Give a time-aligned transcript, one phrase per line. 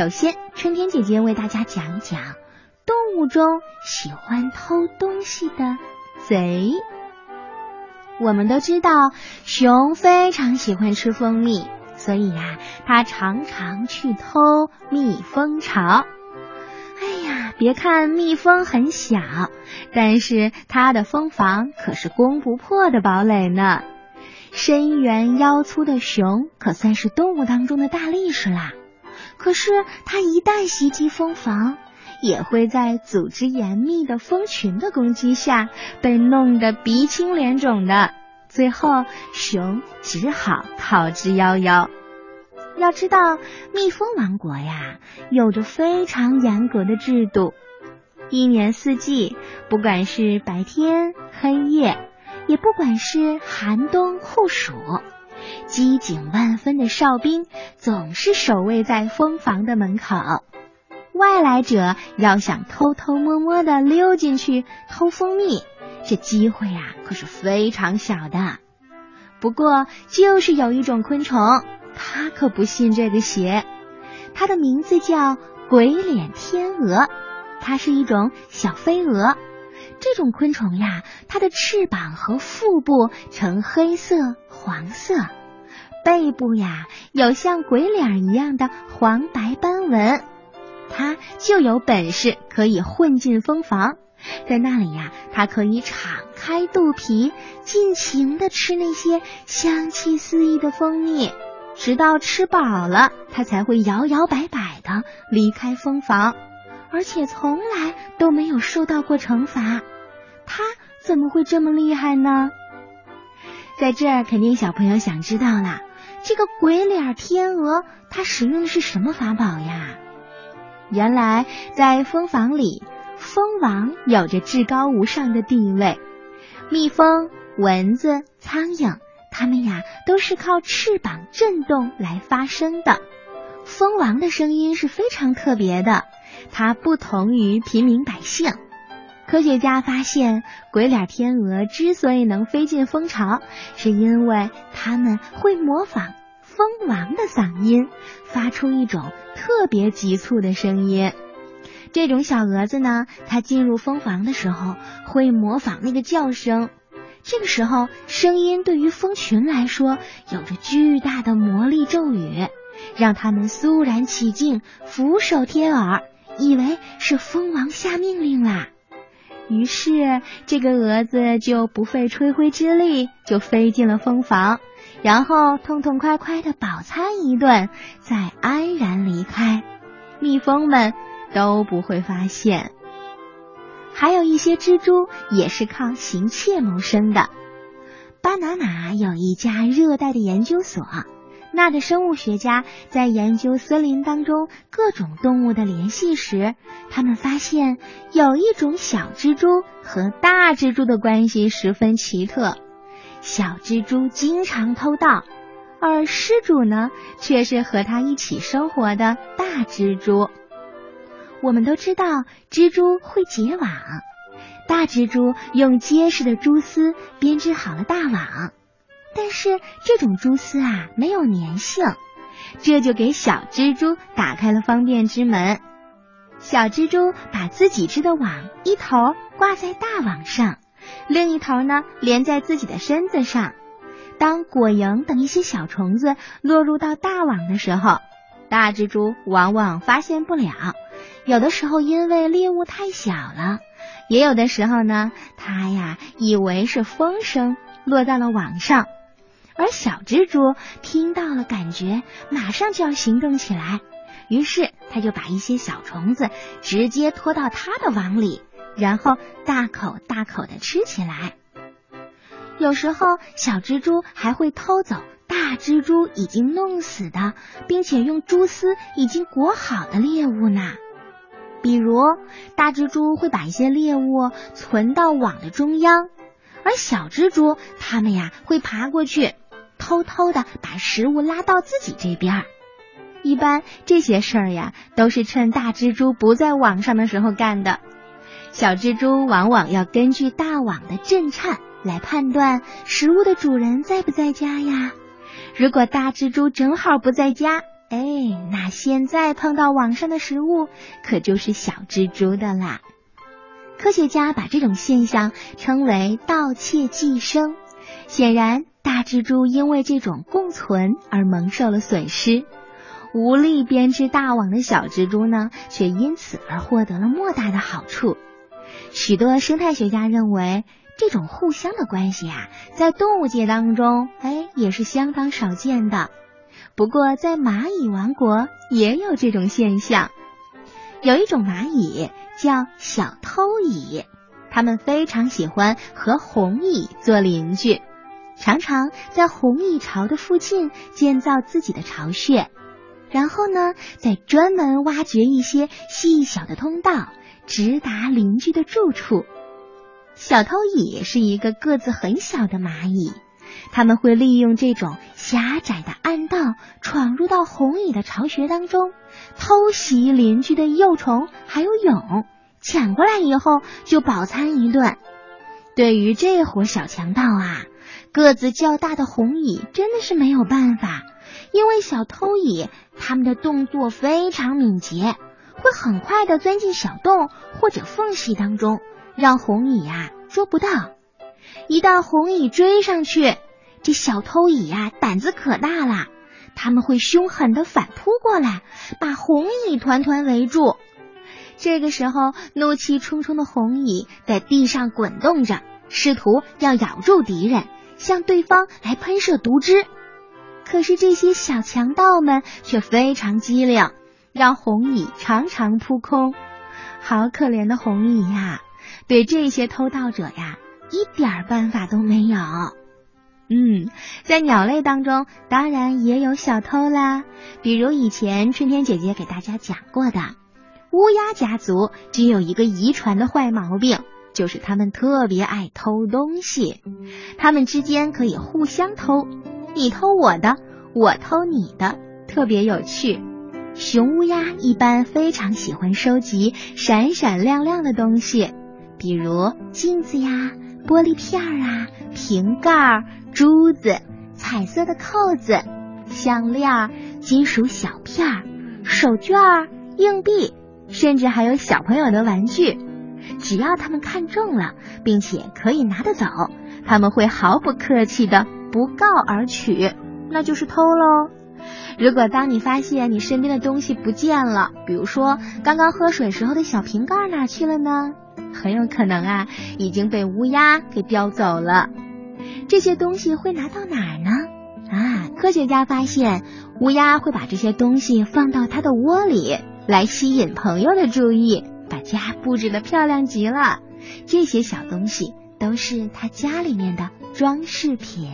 [0.00, 2.22] 首先，春天姐姐为大家讲讲
[2.86, 5.76] 动物中喜欢偷东西的
[6.26, 6.70] 贼。
[8.18, 9.12] 我们都知道，
[9.44, 11.66] 熊非常喜欢吃蜂蜜，
[11.96, 15.82] 所以呀，它常常去偷蜜蜂巢。
[15.82, 19.18] 哎呀，别看蜜蜂很小，
[19.92, 23.82] 但是它的蜂房可是攻不破的堡垒呢。
[24.50, 28.72] 身圆腰粗的熊可算是动物当中的大力士啦。
[29.42, 31.78] 可是它一旦袭击蜂房，
[32.22, 35.70] 也会在组织严密的蜂群的攻击下
[36.02, 38.10] 被弄得鼻青脸肿的。
[38.50, 41.88] 最后，熊只好逃之夭夭。
[42.76, 43.38] 要知道，
[43.72, 44.98] 蜜蜂王国呀，
[45.30, 47.54] 有着非常严格的制度，
[48.28, 49.38] 一年四季，
[49.70, 52.06] 不管是白天黑夜。
[52.46, 54.72] 也不管是寒冬酷暑，
[55.66, 57.46] 机警万分的哨兵
[57.76, 60.16] 总是守卫在蜂房的门口。
[61.12, 65.62] 外来者要想偷偷摸摸的溜进去偷蜂蜜，
[66.06, 68.58] 这机会啊可是非常小的。
[69.40, 71.38] 不过，就是有一种昆虫，
[71.94, 73.64] 它可不信这个邪。
[74.34, 75.36] 它的名字叫
[75.68, 77.08] 鬼脸天鹅，
[77.60, 79.36] 它是一种小飞蛾。
[79.98, 85.14] 这种昆虫呀，它的翅膀和腹部呈黑色、黄色，
[86.04, 90.22] 背部呀有像鬼脸一样的黄白斑纹。
[90.88, 93.96] 它就有本事可以混进蜂房，
[94.48, 101.30] 在那里呀，它可以敞开肚皮，尽情的吃那些香气四溢的蜂蜜，
[101.76, 106.34] 直到吃饱了，它才会摇摇摆摆的离开蜂房。
[106.92, 109.80] 而且从来都没有受到过惩罚，
[110.44, 110.64] 他
[111.00, 112.50] 怎么会这么厉害呢？
[113.78, 115.82] 在这儿，肯定小朋友想知道了，
[116.22, 119.98] 这个鬼脸天鹅它使用的是什么法宝呀？
[120.90, 122.82] 原来，在蜂房里，
[123.16, 125.98] 蜂王有着至高无上的地位，
[126.68, 128.98] 蜜蜂、蚊子、苍蝇，
[129.30, 133.00] 它们呀都是靠翅膀震动来发声的。
[133.64, 136.04] 蜂王的声音是非常特别的。
[136.52, 138.52] 它不同于平民百姓。
[139.30, 140.42] 科学家发现，
[140.72, 143.40] 鬼脸天鹅之所以能飞进蜂巢，
[143.76, 147.88] 是因为它们会模仿蜂王的嗓音，
[148.24, 151.12] 发出一种特别急促的声音。
[151.92, 154.74] 这种小蛾子呢，它进入蜂房的时候
[155.06, 156.68] 会模仿那个叫声。
[157.22, 159.98] 这个时候，声音对于蜂群来说
[160.32, 162.48] 有着巨大的魔力咒语，
[162.96, 166.02] 让它们肃然起敬，俯首贴耳。
[166.36, 168.68] 以为是蜂王下命令啦，
[169.50, 174.60] 于是这个蛾子就不费吹灰之力就飞进了蜂房，
[175.02, 177.68] 然后痛痛快快的饱餐一顿，
[177.98, 179.64] 再安然离开，
[180.20, 180.94] 蜜蜂们
[181.34, 182.70] 都不会发现。
[183.92, 187.28] 还有一些蜘蛛也是靠行窃谋生的。
[188.22, 190.84] 巴拿马有一家热带的研究所。
[191.52, 196.54] 那的生物学家在研究森林当中各种动物的联系时，
[196.90, 197.78] 他们发现
[198.12, 202.56] 有一种小蜘蛛和大蜘蛛的关系十分奇特。
[203.20, 205.24] 小蜘蛛经常偷盗，
[205.80, 210.30] 而失主呢，却是和它一起生活的大蜘蛛。
[211.42, 213.70] 我们都知道，蜘蛛会结网，
[214.68, 218.52] 大蜘蛛用结实的蛛丝编织好了大网。
[219.14, 221.84] 但是这种蛛丝啊没有粘性，
[222.58, 225.60] 这就给小蜘蛛打开了方便之门。
[226.38, 228.96] 小蜘蛛把自己织的网一头
[229.36, 230.56] 挂在大网上，
[231.06, 233.52] 另一头呢连在自己的身子上。
[234.18, 237.98] 当果蝇等一些小虫子落入到大网的时候，
[238.48, 240.50] 大蜘蛛往往发现不了。
[241.24, 243.58] 有的时候因为猎物太小了，
[244.08, 248.86] 也有的时候呢，它呀以为是风声落在了网上。
[249.60, 253.80] 而小蜘蛛听到了，感觉马上就要行动起来，
[254.30, 256.30] 于是他就把一些小虫子
[256.62, 258.40] 直接拖到他的网里，
[258.74, 261.34] 然后大口大口的吃起来。
[262.58, 264.96] 有时候，小蜘蛛还会偷走
[265.26, 267.34] 大蜘蛛已经弄死的，
[267.68, 270.72] 并且用蛛丝已经裹好的猎物呢。
[271.62, 272.00] 比如，
[272.56, 276.08] 大蜘蛛会把一些猎物存到网的中央，
[276.64, 279.34] 而小蜘蛛它们呀会爬过去。
[279.90, 282.44] 偷偷的把食物拉到自己这边儿，
[283.24, 287.80] 一般这些事儿呀，都是趁大蜘蛛不在网上的时候干的。
[288.52, 294.92] 小蜘蛛往往要根据大网的震颤来判断食物的主人在不在家呀。
[295.56, 297.98] 如果大蜘蛛正好不在家，哎，
[298.52, 300.68] 那现在碰到网上的食物，
[301.02, 302.80] 可就是小蜘蛛的啦。
[303.76, 307.56] 科学家把这种现象称为盗窃寄生。
[308.06, 312.44] 显然，大蜘蛛因为这种共存而蒙受了损失，
[313.14, 318.16] 无力编织大网的小蜘蛛呢，却因此而获得了莫大的好处。
[318.90, 320.64] 许多生态学家认为，
[320.98, 326.10] 这种互相的关系啊，在动物界当中，哎，也是相当少见的。
[326.74, 330.10] 不过，在蚂蚁王国也有这种现象。
[331.00, 334.02] 有一种蚂蚁叫小偷蚁，
[334.50, 337.80] 它们非常喜欢和红蚁做邻居，
[338.40, 342.50] 常常在红蚁巢的附近建造自己的巢穴，
[343.10, 347.08] 然后呢，再专门挖掘一些细小的通道，
[347.46, 349.24] 直达邻居的住处。
[350.14, 353.12] 小偷蚁是一个个子很小的蚂蚁，
[353.72, 358.90] 他们会利用这种狭窄的暗道，闯入到红蚁的巢穴当中。
[359.38, 362.24] 偷袭邻居的幼虫还有蛹，
[362.60, 364.96] 抢过来以后就饱餐一顿。
[365.80, 367.62] 对于这伙小强盗啊，
[368.12, 371.00] 个子较大的红蚁真的是没有办法，
[371.54, 372.68] 因为小偷蚁
[372.98, 375.16] 他们的动作非常敏捷，
[375.54, 378.80] 会很快的钻进小洞或者缝隙当中，
[379.16, 380.68] 让红蚁呀捉不到。
[381.66, 383.36] 一旦红蚁追上去，
[383.82, 386.08] 这小偷蚁呀胆子可大了。
[386.54, 388.60] 他们会凶狠的反扑过来，
[389.00, 390.76] 把红蚁团团围住。
[391.56, 397.64] 这个时候，怒气冲冲的红蚁在地上滚动着，试图要咬住敌人，
[397.98, 399.84] 向对方来喷射毒汁。
[400.64, 403.90] 可是这些小强盗们却非常机灵，
[404.32, 406.32] 让红蚁常常扑空。
[407.00, 408.60] 好可怜的红蚁呀，
[409.08, 410.58] 对这些偷盗者呀，
[410.90, 412.38] 一点办法都没有。
[413.48, 413.90] 嗯，
[414.22, 417.24] 在鸟类当中，当然也有小偷啦。
[417.62, 420.20] 比如以前春天姐姐给大家讲过的，
[420.92, 423.98] 乌鸦家族只有一个遗传的坏毛病，
[424.32, 426.80] 就是它们特别爱偷东西。
[427.38, 429.26] 它们之间可以互相偷，
[429.74, 430.56] 你偷我的，
[430.94, 431.98] 我偷你的，
[432.28, 433.20] 特别有趣。
[433.74, 438.52] 雄乌鸦一般非常喜欢收集闪闪亮亮的东西，
[438.98, 440.52] 比如镜子呀、
[440.86, 443.04] 玻璃片啊、瓶盖。
[443.32, 444.00] 珠子、
[444.34, 445.60] 彩色的扣子、
[446.06, 446.90] 项链、
[447.20, 450.52] 金属小片、手绢、硬币，
[450.88, 452.76] 甚至还有小朋友的玩具，
[453.38, 454.72] 只要他们看中了，
[455.04, 456.26] 并且可以拿得走，
[456.86, 459.92] 他们会毫不客气的不告而取，
[460.30, 461.30] 那就是偷喽。
[461.98, 468.12] 如果当你发现你身边的东西不见了，比如说刚刚喝水时候的小瓶盖哪去了呢？
[468.54, 469.46] 很有可能啊，
[469.78, 471.88] 已经被乌鸦给叼走了。
[472.68, 474.30] 这些东西会拿到哪儿呢？
[474.90, 476.42] 啊，科学家发现
[476.80, 479.56] 乌鸦会把这些东西放到它的窝里，
[479.86, 483.80] 来吸引朋友的注意，把家布置的漂亮极了。
[484.26, 488.30] 这些小东西都是他家里面的装饰品。